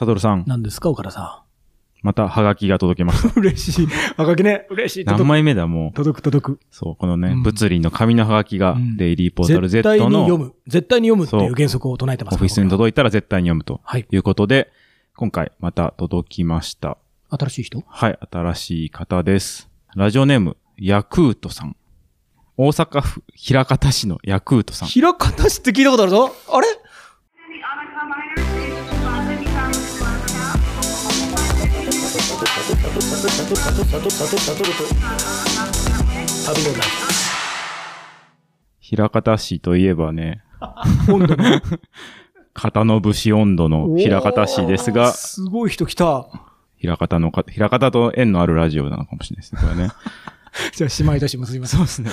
[0.00, 1.42] サトルさん、何ですか、岡田さ
[2.00, 3.28] またハガキが届きました。
[3.28, 3.32] ん。
[3.36, 3.86] 嬉しい。
[4.16, 5.04] はがきね、嬉しい。
[5.04, 5.92] 何届く、枚目だ、もう。
[5.92, 6.60] 届く、届く。
[6.70, 10.54] そう、このね、うん物理の紙のハガキがうん、デイリーポータル絶対 Z のに読む。
[10.66, 14.06] 絶対に読むっていそうう原則を唱えてますオフィスに僕は届いたら絶対に読むとはい。
[14.10, 14.72] いうことで、
[15.16, 16.96] 今回また届きました。
[17.28, 17.84] 新しい人？
[17.86, 19.68] はい、新しい方です。
[19.94, 21.76] ラジオネーム、ヤクートさん。
[22.56, 24.88] 大阪府枚方市のヤクートさん。
[24.88, 26.72] 平方市って聞いたことあるぞあれ？The
[28.94, 28.99] Minor
[33.20, 33.28] 旅の
[38.96, 40.42] 枚方市といえばね、
[41.06, 41.60] 温度の
[42.54, 46.28] 片の節温度の枚方市ですが、すごい人来た。
[46.82, 49.90] 枚方のか、枚方と縁のあるラジオなのかもしれないですね、これね。
[50.72, 51.76] じゃあ、姉妹都市結びます。
[51.76, 52.10] そうですね。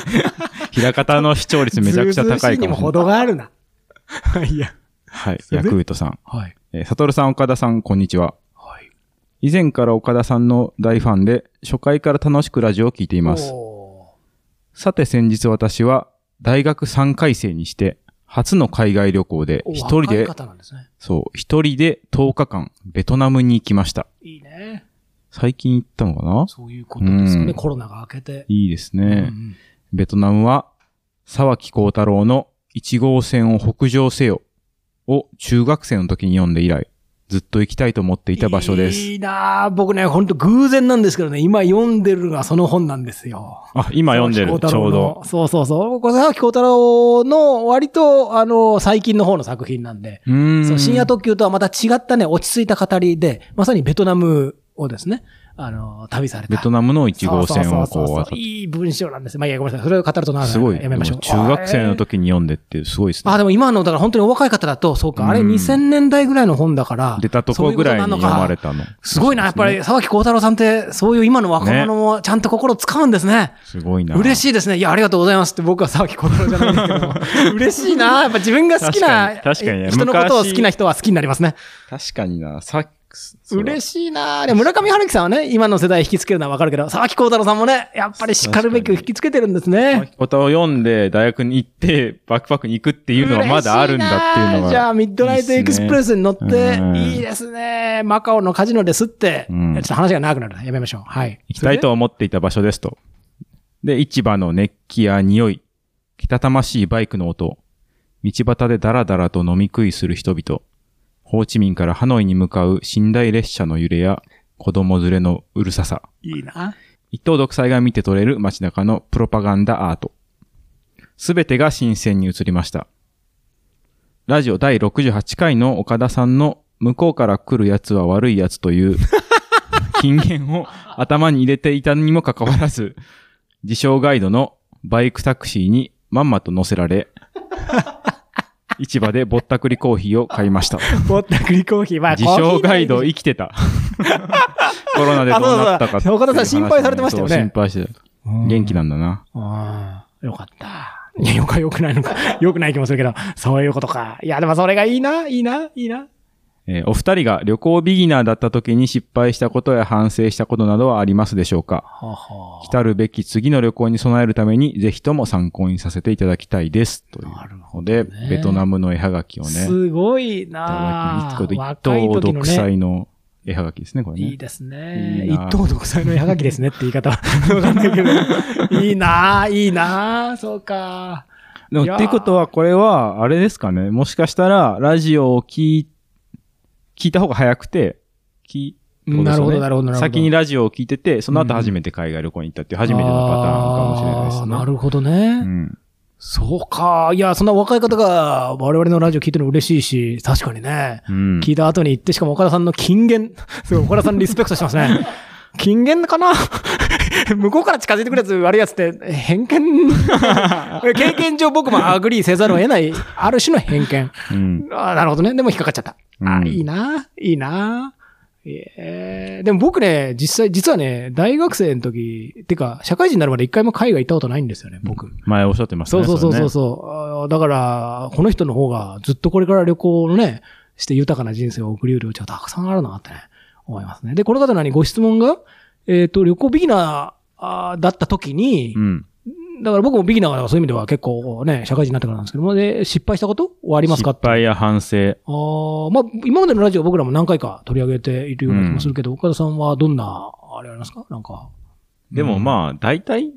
[0.75, 3.05] 枚方の視聴率めちゃくちゃ高いかもしれ にも程。
[3.05, 3.49] があるな。
[4.45, 4.73] いや。
[5.07, 6.19] はい、ヤクートさん。
[6.25, 6.55] はい。
[6.73, 8.33] えー、サトルさん、岡田さん、こんにちは。
[9.41, 9.49] はい。
[9.49, 13.51] 以前から岡田さんの大ファンで、初回から楽しくラジオを聞いています。
[13.53, 14.15] お
[14.73, 16.07] さて先日私は
[16.41, 20.33] 大学3回生にして初の海外旅行でー一人でね。
[20.99, 24.05] そう、一人で10日間ベトナムに行きました。
[24.21, 24.85] いいね。
[25.31, 26.45] 最近行ったのかな？
[26.47, 27.45] そういうことですかね。
[27.47, 28.45] うんコロナが明けて。
[28.47, 29.29] いいですね。
[29.29, 29.55] うん
[29.93, 30.67] ベトナムは
[31.25, 34.41] 沢木幸太郎の1号線を北上せよ
[35.07, 36.87] を中学生の時に読んで以来、
[37.29, 38.97] ずっと行きたいと思っていた場所です。
[38.99, 43.65] いいなあ僕ね、ほんと偶然なんですけどね、今読んでるのがその本なんですよ。
[43.73, 45.21] あ、今読んでる、ちょうどの。
[45.25, 45.99] そうそうそう。
[45.99, 50.65] これ沢木幸太郎の割と、あの、最近の方の作品なんで、うーん。
[50.65, 55.23] そう深夜特急とはまた違ったね、落ち着いた語りで、まさにベトナムをですね、
[55.59, 56.55] あの、旅された。
[56.55, 58.35] ベトナムの1号線をこそう。
[58.35, 59.39] いい文章なんです。
[59.39, 59.87] まあいいや、ごめんなさい。
[59.87, 60.79] それを語るとなすごい。
[60.79, 61.19] やめましょう。
[61.19, 63.31] 中学生の時に読んでってすごいですね。
[63.31, 67.17] あ、でも今の、だから本当にお若い方だと、そうか、あれうん2000年代ぐらいの本だから。
[67.21, 68.83] 出たとこぐらいに読まれたの。
[69.01, 73.53] すごいな、やっぱり、沢木幸太郎さんって、そういう今の若者もちゃんと心使うんですね。
[73.63, 74.15] すごいな。
[74.15, 74.77] 嬉しいですね。
[74.77, 77.13] いや、ありがとうございますって僕は沢木幸太郎じゃないんですけども。
[77.57, 78.21] 嬉しいな。
[78.21, 81.55] やっぱ自分が好きな、確かにね人のことを好きな人は好きになりますね。
[81.89, 82.61] 確かにな。
[82.61, 82.85] さ
[83.51, 84.11] 嬉しい。
[84.11, 84.45] な。
[84.45, 90.11] で、村上春樹さんはね、今の世代引きつけるのはわかるけど、沢木幸太郎さんもね、やっぱり叱るべき引きつけてるんですね。
[90.17, 94.69] ことを読んで大学に行って、バックパックに行くっていうのはまだあるんだっていうのが。
[94.69, 96.45] じゃあ、ミッドナイトエクスプレスに乗って、
[96.79, 98.01] うんいいですね。
[98.03, 99.47] マカオのカジノですって。
[99.49, 100.63] うんちょっと話が長くなるな。
[100.63, 101.03] やめましょう。
[101.05, 101.39] はい。
[101.47, 102.97] 行きたいと思っていた場所ですと。
[103.83, 105.61] で、市場の熱気や匂い、
[106.17, 107.57] けたたましいバイクの音、
[108.23, 110.61] 道端でダラダラと飲み食いする人々、
[111.29, 114.23] ホーチミンからハノイに向かう寝台列車の揺れや
[114.57, 116.73] 子供連れのうるささ、いいな。
[117.11, 120.13] 一等独裁が見て取れる街中のプロパガンダアート。
[121.17, 122.87] すべてが新鮮に映りました。
[124.25, 128.95] ラジオ第68回の岡田さんの向こうから来る奴は悪い奴という
[129.99, 130.65] 金言を
[130.95, 132.95] 頭に入れていたにもかかわらず、
[133.63, 134.53] 自称ガイドの
[134.85, 137.09] バイクタクシーにまんまと乗せられ、
[138.79, 140.79] 市場でぼったくりコーヒーを買いました。
[141.07, 142.01] ぼったくりコーヒー。
[142.01, 143.51] まあ、自称ガイド生きてた。
[144.95, 148.01] コロナでどうなったかっていうあそうそう岡田さん心配されてましたよね心配してた。
[148.25, 149.23] 元気なんだな。
[149.33, 151.11] ああ、よかった。
[151.19, 152.15] いや、よかよくないのか。
[152.39, 154.17] よくない気もするけど、そういうことか。
[154.21, 156.05] いや、でもそれがいいな、いいな、いいな。
[156.69, 161.83] えーお二人が旅行ビギナーだった時に失敗したことや反省したことなどはありますでしょうか？
[161.85, 167.03] はは来たるべき次の旅行に備えるためにぜひとも参考にさせていただきたいです。
[167.05, 172.45] というなるので、ねベトナムの絵はがきをね、いすごいたなだきに、一等独。
[172.45, 173.07] 裁の
[173.45, 174.27] 絵はがきですね、これね。
[174.27, 175.23] いいですね。
[175.23, 177.17] いいな一等独裁の絵はがきですねって言い方は
[177.55, 178.11] わかんないけど。
[178.81, 181.25] いいなぁ、いいなぁ、そうか。
[181.71, 183.89] でも、っていうことは、これは、あれですかね。
[183.89, 185.87] もしかしたら、ラジオを聞い、
[186.97, 187.97] 聞いた方が早くて、
[188.49, 188.73] 聞
[189.07, 190.05] うんなるほど、なるほど、なるほど。
[190.05, 194.47] 先にラジオを聞いてて、その後初めて海外旅行に行ったっていう初めてのパターンかもしれないですね。
[194.47, 195.41] なるほどね。
[195.43, 195.77] うん。
[196.19, 197.11] そうか。
[197.13, 199.81] いや、そんな若い方が我々のラジオ聞いてるの嬉しい
[200.17, 201.03] し、確かにね。
[201.07, 201.39] うん。
[201.39, 203.31] 聞いた後に行って、しかも岡田さんの金言。
[203.63, 205.07] すごい、岡田さんリスペクトしてますね。
[205.57, 206.33] 金言かな？
[207.35, 209.89] 向こうから近づいてくるやつ悪いやつって、偏見？
[210.95, 214.11] 経験上僕も agree せざるを得ない、ある種の偏見。
[214.31, 214.67] うん。
[214.71, 215.33] あーなるほどね。
[215.33, 215.95] でも引っかかっちゃった。
[216.21, 217.09] あいいな。
[217.19, 217.93] いいな。
[218.49, 225.11] えーでも僕ね、実際、実はね、大学生の時、てか、社会人になるまで一回も海外行ったことないんですよね、僕。
[225.25, 226.05] 前おっしゃってましたね。
[226.05, 230.41] そうそうそうそうれそう、あーだから、この人の方がずっとこれから旅行をね、
[230.77, 233.15] して豊かな人生を送り得る余地はたくさんあるなってね、
[233.65, 234.15] 思いますね。
[234.15, 235.37] で、この方何ご質問が、
[235.87, 239.05] えっ、と、旅行ビギナーだった時に、うん。
[239.63, 244.97] だから僕もビギナーだからそういう意味では結構ね、社会人になってからなんですけども、で、失敗したことはありますか失敗や反省。
[245.25, 251.05] ああ、まあ、今までのラジオ僕らも何回か取り上げているような気もするけど、岡田さんはどんな、あれありますか？
[251.09, 251.49] なんか。
[252.11, 253.31] でもまあ、大体、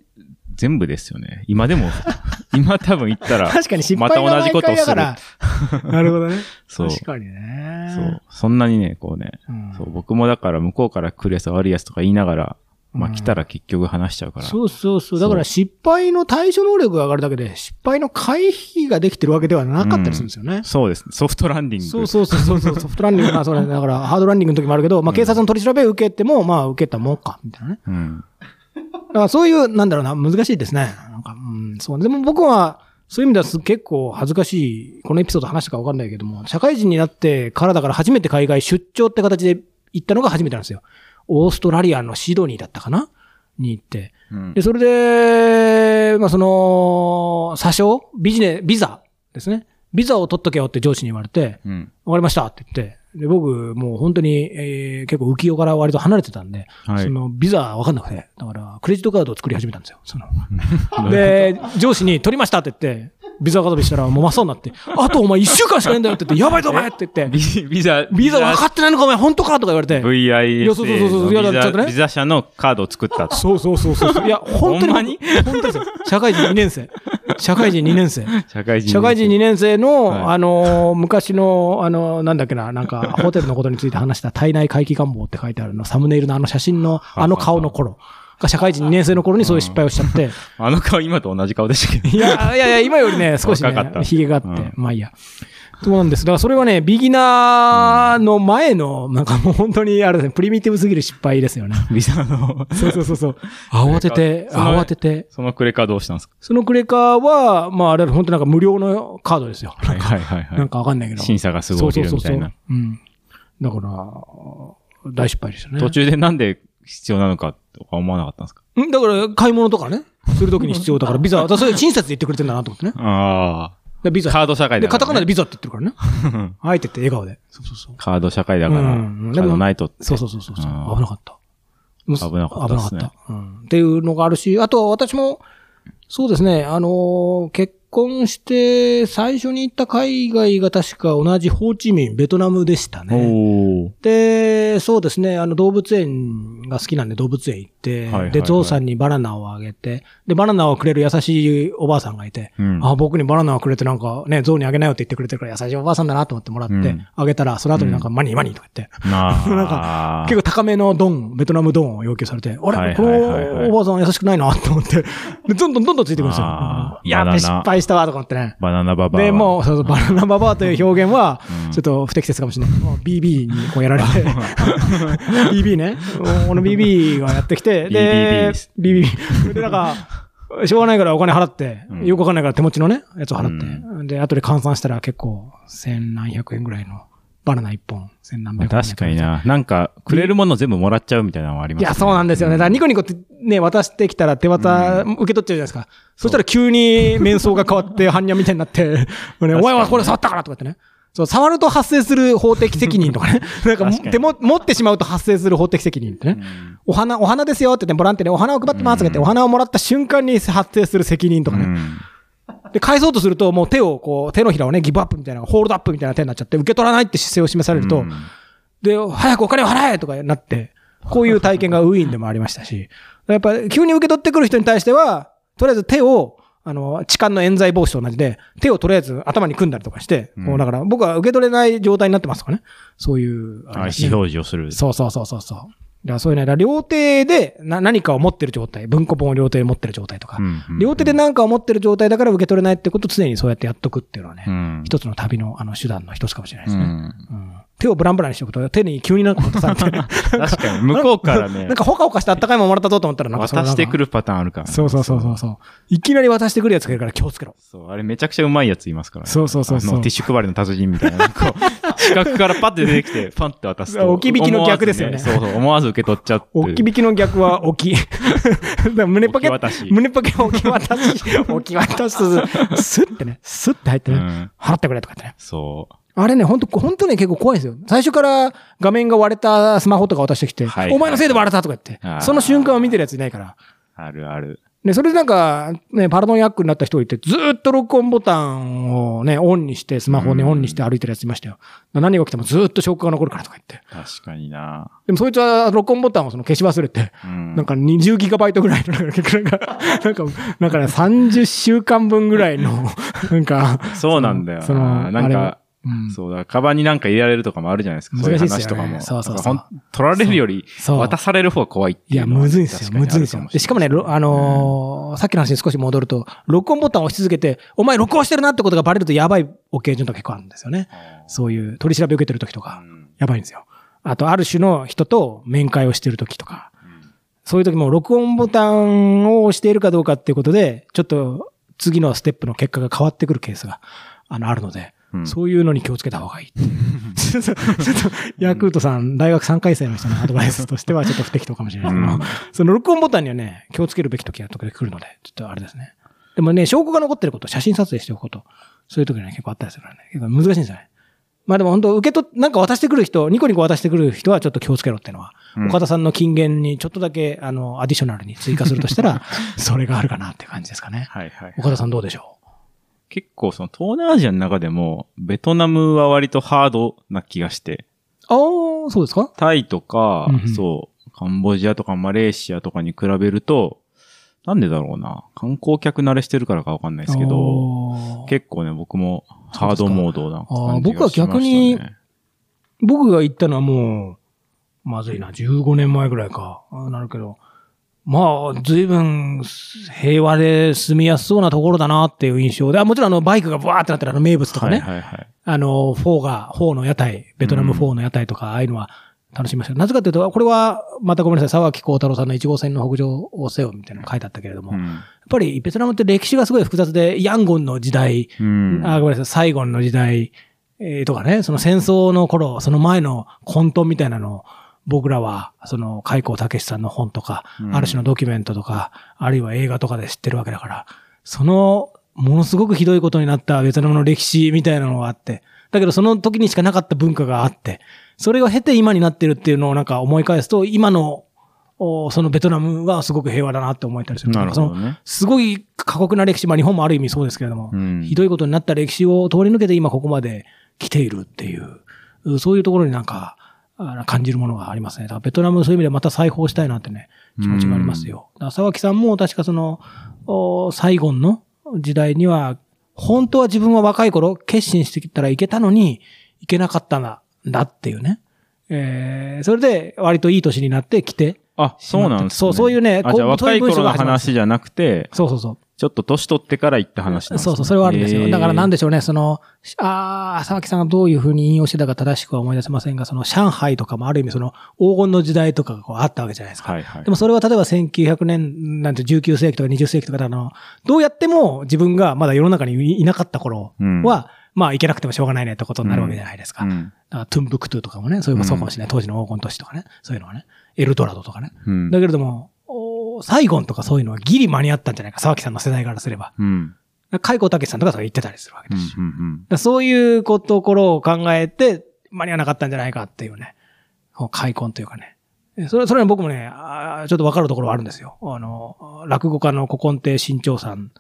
[0.54, 1.44] 全部ですよね。
[1.46, 1.88] 今でも、
[2.54, 4.96] 今多分言ったら、確かに失ま敗がた同じことをする。
[4.96, 6.34] なるほどね。
[6.68, 6.88] そう。
[6.88, 7.92] 確かにね。
[7.94, 8.22] そう。
[8.28, 12.56] そんなにね、こうね、うんそう、僕もだから向こうから来るやつ悪いやつとか言いながら、
[12.92, 14.46] まあうん来たら結局話しちゃうから。
[14.46, 15.20] そうそうそう。
[15.20, 20.62] だから失敗の対処能力が上がるだけで、失敗の回避ができてるわけではなかったりするんですよね。
[20.64, 21.12] そうですね。
[21.12, 21.88] ソフトランディング。
[21.88, 27.80] そうそうそうそう ソフトランディング、まあそれ、だからハードランディングの時もあるけど、まあ警察の取り調べ受けても、まあ受けたもんか、みたいなね。
[27.86, 28.24] うん。
[28.74, 30.92] だからそういう、なんだろうな、難しいですね。
[31.10, 32.00] なんか、うん、そう。
[32.00, 39.60] でも僕は、そういう意味ではす結構恥ずかしい、このエピソード話したかわかんないけども、社会人になってからだから初めて海外出張って形で
[39.92, 40.82] 行ったのが初めてなんですよ。
[41.28, 43.08] オーストラリアのシドニーだったかな？
[43.58, 44.12] に行って。
[44.32, 49.02] うんで、それで、まあその、詐称ビジネ、ビザ
[49.32, 49.66] ですね。
[49.92, 51.92] ビザを取っとけよって上司に言われて、うん。
[52.04, 59.98] わかりましたって言って、で、僕、もう本当に、えー結構浮世から割と離れてたんで、はいそのビザわかんなくて、だから、クレジットカードを作り始めたんですよ。
[60.04, 60.16] そ
[61.02, 73.36] ので、上司に取りましたって言って、ビザカーしたらもう真っ青になって、あとお前一週間しかないんだよって言って、やばいぞお前って言って、ビビザ、ビザ分かってないのかお前本当かとか言われて、VIS いやそうそうそうそういやのビちょっとねザビザ社のカードを作ったと。
[73.36, 74.26] そうそうそうそう。
[74.26, 74.92] いや、本当に。
[74.92, 75.18] ほんまに？
[75.44, 75.84] 本当ですよ。
[76.06, 76.90] 社会人2年生。
[77.38, 78.26] 社会人2年生。
[78.48, 78.90] 社会人。
[78.90, 87.98] 社会人2年生の、はいあのー、昔の、あのー、なんだっけな、なんか、ホテルのことについて話した体内回帰願望って書いてあるの、サムネイルのあの写真の、あの顔の頃
[88.40, 92.08] が社会人2年生の頃にそういう失敗をしちゃって、あの顔今と同じ顔でしたけど。
[92.08, 95.12] いや、いやいや、今よりね、 少しね若かった、髭があって、うんまあいいや。
[95.82, 96.24] そうなんです。
[96.24, 101.76] だからそれはね、ビギナーの前の、なんかもう本当に、あれですね、プリミティブすぎる失敗ですよね。
[101.90, 103.36] ビザの、そうそうそうそう。
[103.72, 105.26] 慌てて、慌てて。
[105.30, 106.34] そのクレカどうしたんですか？
[106.40, 109.74] そのクレカは、まああれは本当なんか無料のカードですよ。
[109.78, 110.58] はいはいはいはい。
[110.58, 111.22] なんかわかんないけど。
[111.22, 112.08] 審査がすごいみたいな。
[112.10, 112.52] そうそうそうそう。
[112.68, 113.00] うん。
[113.62, 115.80] だから、大失敗でしたね。
[115.80, 116.60] 途中でなんで
[116.90, 118.62] 必要なのかとか思わなかったんですか？
[118.82, 120.02] んだから、買い物とかね、
[120.36, 122.92] するときに必要だから、ビザ、だからそれ親切で言ってくれてんだなと思ってね。
[122.98, 123.76] ああ。
[124.02, 124.30] でビザ。
[124.30, 124.98] カード社会で、だから、ね。
[124.98, 126.54] カタカナでビザって言ってるからね。
[126.60, 127.38] あえてって笑顔で。
[127.50, 127.94] そうそうそう。
[127.96, 130.04] カード社会だから、うんカードないとって。
[130.04, 130.54] そうそうそうそう。
[130.56, 131.36] 危うんなかった。
[132.08, 133.32] 危危なかったですね危なかった。
[133.32, 133.60] うん。
[133.60, 135.40] っていうのがあるし、あと私も、
[136.08, 143.92] そうですね、あのー結婚して最初に行った海外が確か同じホーチミン、ベトナムでしたね。
[144.02, 148.30] で、そうですね、あの動物園が好きなんで動物園行って、はいはいはい。
[148.30, 152.80] で、ゾウさんにバナナをあげて、で、バナナをくれる優しいおばあさんがいて、うん。
[152.84, 157.06] あ、僕にバナナをくれてなんかね、ゾウにあげなよって言ってくれてるから優しいおばあさんだなと思ってもらって、うん。
[157.14, 159.32] あげたら、その後になんかマニーマニーとか言って、な
[159.64, 163.68] んか結構高めのドン、ベトナムドンを要求されて、あれ、はいこはいはいはい。
[163.68, 165.02] のおばあさん優しくないなと思って、
[165.48, 167.00] で、どんどんどんどんついてくるんですよ。
[167.04, 168.56] やべ、失敗したわとか思ってね。
[168.60, 169.26] バナナババアは。
[169.26, 172.78] で、もう、そうそう、バナナババアという表現はうん、ちょっと不適切かもしれない。
[172.80, 174.08] もう BB にこうやられて、
[175.52, 175.96] BB ね。
[176.48, 179.52] この BB がやってきて、で BB。
[179.54, 179.94] で、なんか、
[180.64, 184.06] しょうがないからお金払って、うんよくわかんないから手持ちのね、やつを払って。
[184.14, 187.02] で、後で換算したら結構、千何百円ぐらいの
[187.50, 188.82] バナナ一本、千何まあ百円。
[188.82, 189.16] 確かに。
[189.16, 189.42] な。
[189.44, 192.54] なんか、くれるもの全部もらっちゃうみたいなのはありますいや、そうなんですよね。
[192.54, 195.88] だからニコニコってね、渡してきたら手渡、受け取っちゃうじゃないですか。
[196.16, 199.06] そしたら急に面相が変わって、般若みたいになって、 ね、
[199.40, 200.76] お前はこれ触ったからとかってね。
[201.12, 203.40] そう、触ると発生する法的責任とかね。
[203.66, 206.42] なんか手も、持ってしまうと発生する法的責任ってね。
[206.86, 211.66] お花、お花ですよって言って、ボランティアでお花を配ってますとか言って、お花をもらった瞬間に発生する責任とかね。
[212.70, 212.72] うん。
[212.72, 218.12] で、返そうとすると、もう手をこう、手のひらをね、ギブアップみたいな、ホールドアップみたいな手になっちゃって、受け取らないって姿勢を示されると、うん
[218.82, 220.72] で、早くお金を払えとかなって、
[221.04, 222.88] こういう体験がウィーンでもありましたし、
[223.26, 232.62] やっぱ急に受け取ってくる人に対しては、とりあえず手を、あの、痴漢の冤罪防止と同じで、手をとりあえず頭に組んだりとかして、うんこうだから僕は受け取れない状態になってますとかね。
[232.96, 234.72] そういう、あ意思表示をする。
[234.72, 235.58] そうそうそうそうそう。
[236.04, 240.78] だからそういうね、両手でな何かを持ってる状態、文庫本を両手で持ってる状態とか、うんうん。
[240.78, 244.82] 両手で何かを持ってる状態だから受け取れないってことを常にそうやってやっとくっていうのはね、うん。
[244.84, 246.84] 一つの旅のあの手段の一つかもしれないですね。
[246.84, 246.90] うん。
[246.90, 249.98] うん手をブランブランにしておくと、手に急になんか渡されて、
[250.30, 254.72] 確かに、向こうからねなん、かほかほかしてあったかいものもらったぞと思ったら、なんか渡してくるパターンあるからね。
[254.72, 255.56] そうそうそうそうそう。
[255.88, 257.56] いきなり渡してくるやつがいるから気をつけろ。
[257.58, 259.30] そう、あれめちゃくちゃうまいやついますからね。
[259.30, 261.30] そうそうそうそうティッシュ配りの達人みたいな。
[261.30, 261.54] こう、
[261.98, 264.12] 四角からパッて出てきて、パンって渡すと。
[264.12, 266.46] 置き引きの逆ですよねそうそう、思わず受け取っちゃって。
[266.52, 267.96] 置き引きの逆は置き。
[269.06, 269.48] 胸ポケ
[269.90, 271.22] 胸ポケ置き渡し。
[271.48, 272.12] 置き渡し。
[272.12, 275.34] スッてね、スッて入ってね、うん払ってくれとかってね。
[275.38, 275.94] そう。
[276.22, 277.74] あれね、本当本当ね、結構怖いですよ。
[277.86, 283.56] 最初から画面が割れたスマホとか渡してきて、はいお前のせいで割れたとか言って、その瞬間を見てるやついないから。
[283.94, 284.60] あるある。
[284.82, 291.58] で、それでなんか、ね、パラノンヤックになった人がいて、ずーっと録音ボタンをね、オンにして、スマホをね、うんオンにして歩いてるやついましたよ。
[291.92, 293.86] 何が起きてもずーっと証拠が残るからとか言って。
[293.90, 294.90] 確かにな。
[295.06, 297.56] でもそいつは録音ボタンをその消し忘れて、うん。
[297.56, 299.58] なんか20ギガバイトぐらいの、なんか、なんか、
[300.02, 300.24] なんか、
[300.60, 302.86] なんかね、30週間分ぐらいの、
[303.30, 304.64] なんか、そうなんだよな。
[304.64, 306.10] そのなんか、うん。
[306.10, 308.18] そうだ、カバンになんか入れられるとかもあるじゃないですか。
[308.18, 308.82] そういう難しいっすよね。
[308.82, 309.22] 話とかも。
[309.22, 309.64] そうそうそう。
[309.92, 310.98] 取られるより、そう。
[310.98, 312.98] 渡される方が怖いっていや、いうのはむずいんですよ。
[312.98, 313.48] むずいんですよ。
[313.48, 320.88] しかもね、ろあのーさっきの話に少し戻ると、録音ボタンを押し続けて、お前録音してるなってことがバレるとやばいオケージョンとか結構あるんですよね。
[321.26, 322.82] そういう取り調べ受けてる時とか。
[322.84, 323.08] う、ん。
[323.18, 323.64] やばいんですよ。
[324.02, 326.70] あと、ある種の人と面会をしてる時とか、
[327.44, 333.80] そういう時も録音ボタンを押しているかどうかっていうことで、ちょっと次のステップの結果が変わってくるケースが、
[334.28, 336.52] あの、あるので、うんそういうのに気をつけた方がいい。
[337.16, 337.52] ちょっと、
[338.38, 342.20] ヤクートさん、大学3回生の人のアドバイスとしてはちょっと不適当かもしれないけど、うん
[342.52, 345.94] その録音ボタンにはね、気をつけるべき時が時々来るので、ちょっとあれですね。
[346.36, 348.44] でもね、証拠が残ってること、写真撮影しておくこと、
[348.88, 350.88] そういう時には結構あったりするからね、結構難しいんですよね。
[351.46, 359.22] まあでも本当、受け取っ、なんか渡してくる人、ニコニコ渡してくる人はちょっと気をつけろっていうのは、うん岡田さんの金言にちょっとだけ、あの、アディショナルに追加するとしたら、
[359.58, 361.08] それがあるかなっていう感じですかね。
[361.10, 361.54] はいはい。
[361.58, 362.38] 岡田さんどうでしょ
[363.10, 367.84] 結構その東南アジアの中でも、ベトナムは割とハードな気がして、
[368.30, 369.32] うああ、そうですか？
[369.36, 373.80] タイとかうんうん、そう、カンボジアとかマレーシアとかに比べると、
[374.46, 375.24] なんでだろうな。
[375.34, 381.26] 観光客慣れしてるからかわかんないですけど、ど結構ね、僕もハードモードな感じがしました、ね。
[381.26, 381.78] 僕は逆に
[382.80, 384.16] 僕が行ったのはもう、
[384.84, 387.36] まずいな、15年前ぐらいか、あなるけど、
[388.10, 389.42] まあ、随分
[390.00, 395.28] 平和で住みやすそうなところだなっていう印象で、あもちろんあのバイクがブワーってなってるあの名物とかね、はいはいはい。
[395.44, 398.90] あの、フォーが、フォーの屋台、ベトナムフォーの屋台とか、ああいうのは
[399.32, 404.98] 楽しみましたなぜかというと、これは、またごめんなさい、沢木耕太郎さんの1号線の北上をせよみたいなのが書いてあったけれども、やっうん。
[405.28, 408.82] ぱりベトナムって歴史がすごい複雑で、ヤンゴンの時代、うん。
[408.84, 410.32] あ、ごめんなさい、サイゴンの時代、
[410.80, 414.44] えーとかね、その戦争の頃、その前の混沌みたいなのを、
[414.86, 420.86] 僕らは、その、開高健さんの本とか、うんある種のドキュメントとか、あるいは映画とかで知ってるわけだから、
[421.24, 427.80] その、ものすごくひどいことになったベトナムの歴史みたいなのがあって、だけどその時にしかなかった文化があって、
[428.16, 431.24] それを経て今になってるっていうのをなんか思い返すと、今の、
[431.82, 434.32] おそのベトナムはすごく平和だなって思えたりする。
[434.32, 435.00] なるほそのどね。
[435.06, 440.44] すごい過酷な歴史、まあ日本もある意味そうですけれども、うんひどいことになった歴史を通り抜けて今ここまで
[440.78, 441.80] 来ているっていう、
[442.24, 443.39] うそういうところになんかあ
[444.06, 445.04] 感じるものがありますね。
[445.04, 447.08] だからベトナムそういう意味でまた再訪したいなってね、
[447.40, 448.28] 気持ちがありますよ。
[448.34, 449.80] だから沢木さんも確かその、
[450.26, 451.42] おサイゴンの
[451.78, 452.58] 時代には、
[452.94, 456.00] 本当は自分は若い頃決心してきたらいけたのに、
[456.40, 458.20] いけなかったんだだっていうね。
[458.68, 462.38] えー、それで割といい年になって来て、あ、そうなんですね。
[462.38, 465.58] そうそういうねこうそういう文章若い頃の話じゃなくて、そうそうそう。
[465.80, 468.28] ちょっと年取ってから行った話なんですねそうそう、それはあるんですよ。
[468.28, 469.40] だからなんででしょうね、その、
[469.78, 476.72] ああ、沢木さんがどういうふうに引用してたか正しくは思い出せませんが、その上海とかもある意味その黄金の時代とかがこうあったわけじゃないですか。
[476.72, 477.04] はいはい。
[477.04, 480.52] でもそれは例えば1900年なんて19世紀とか20世紀とかであの、
[480.84, 486.64] どうやっても自分がまだ世の中にいなかった頃うんは、まあ行けなくてもしょうがないねってことになるわけじゃないですか。
[486.64, 486.92] うん。
[487.10, 488.88] だからトゥンブクトゥとかもね、そういうそうかもしれない。
[488.90, 490.46] 当時の黄金都市とかね、そういうのはね、
[490.76, 491.52] エルドラドとかね。
[491.66, 491.90] うん。
[491.90, 492.59] だけれども、お
[493.22, 496.32] サイゴンとかそういうのはギリ間に合ったんじゃないか、沢木さんの世代からすれば。
[496.38, 496.74] うん。
[497.22, 498.78] 海光武さんとかそれ言ってたりするわけうん。
[498.78, 498.96] ですし。
[498.96, 499.38] うん。
[499.38, 503.54] だからそういうところを考えて、間に合わなかったんじゃないかっていうね、
[504.14, 505.16] こう開墾というかね。
[505.68, 508.16] それ、それは僕もね、あーちょっとわかるところはあるんですよ。
[508.22, 510.90] あの、落語家の古今亭新潮さん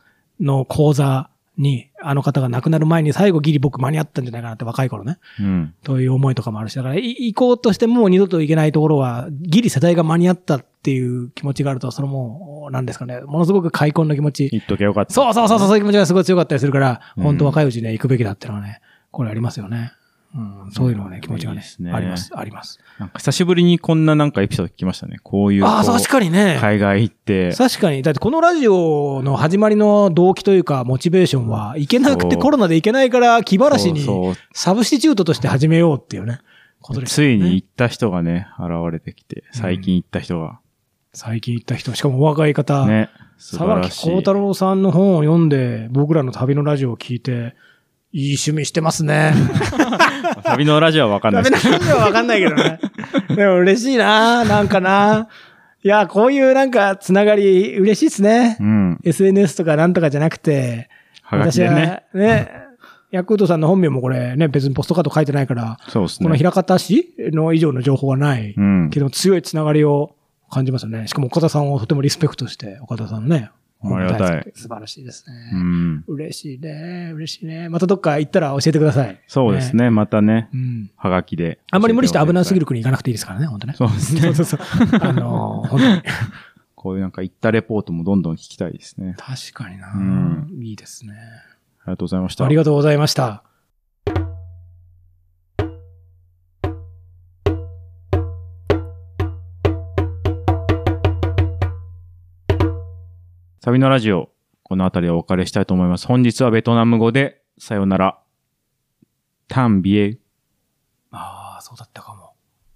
[0.40, 1.29] の講座
[1.60, 5.18] に、あの方が亡くなる前に最後ギリ僕間に合ったんじゃないかなって若い頃ね。
[5.38, 5.74] うん。
[5.84, 14.48] という思いとかもあるし、だからい行こうとしてもう二度と行けないところは、ギリ世代が間に合ったっていう気持ちがあると、そのもう、なんですかね、ものすごく開墾の気持ち。
[14.48, 15.12] 言っときゃよかった。
[15.12, 19.92] そうそうそうそう、そういう気持ちがすごい強かったりするから、うん本当若いうちにね、行くべきだっていうのはね、これありますよね。
[20.32, 22.78] うん、そういうのはね、気持ちがねねあります、あります。
[23.00, 25.18] なんか久しぶりにこんななんかエピソード聞きましたね。
[25.24, 25.64] こういう。
[25.64, 26.56] ああ、確かにね。
[26.60, 27.52] 海外行って。
[27.52, 28.02] 確かに。
[28.02, 34.06] だってこのラジオの始まりの動機というか、モチベーションは、行けなくてコロナで行けないから、気晴らしに、
[34.52, 36.40] サブスティチュートとして始めようっていうね、
[36.80, 37.24] ことですつ。
[37.24, 40.60] いに行った人がね、現れてきて、最近行った人が。
[41.12, 43.10] 最近行った人、しかもお若い方、ね。
[43.36, 44.10] 素晴沢木らしい。
[44.10, 47.56] 幸太郎さんの本を読んで、僕らの旅のラジオを聞いて、
[48.12, 49.32] いい趣味してますね。
[50.44, 52.80] 旅のラジオはわかんない旅のラジオはわかんないけどね。
[53.36, 55.28] でも嬉しいななんかな
[55.82, 58.64] いや、こういうなんかつながり嬉しいですねど。。
[58.64, 58.98] うん。
[59.04, 60.88] SNS とかなんとかじゃなくて、
[61.22, 62.02] はがきでね。
[62.12, 62.52] 私はね、
[63.12, 66.24] ヤクルトさんの本名もこれね、別にポストカード書いてないから、そうですね。
[66.24, 68.54] この平方市の以上の情報はない。
[68.56, 68.98] うんけ。
[68.98, 70.16] ど強いつながりを
[70.50, 71.06] 感じますよね。
[71.06, 73.50] しかも岡田さんをとてもリスペクトして、岡田さんのね、
[73.82, 74.52] ありがたい。
[74.54, 75.50] 素晴らしいですね。
[75.52, 76.04] うん。
[76.06, 77.12] 嬉しいね。
[77.14, 77.68] 嬉しいね。
[77.68, 79.20] またどっか行ったら教えてください。
[79.26, 79.90] そうですね。
[79.90, 80.90] またね、うん。
[80.96, 81.58] はがきで。
[81.70, 82.60] あんまり無理して危なすぎる。
[82.60, 83.74] る国行かなくていいですからね、本当ね。
[83.76, 84.20] そうですね。
[84.20, 84.60] そうそうそう。
[85.00, 86.02] あのー、本当に。
[86.76, 89.14] こういうなんか行ったレポートもどんどん聞きたいですね。
[89.18, 91.12] 確かにな、うんいいですね。
[91.12, 92.44] ありがとうございました。
[92.44, 93.42] ありがとうございました。
[103.62, 104.30] サビのラジオ、
[104.62, 106.06] この辺りでお別れしたいと思います。
[106.06, 108.18] 本日はベトナム語で、さよなら。
[109.48, 110.18] タンビエ。
[111.10, 112.19] ああ、そうだったかも。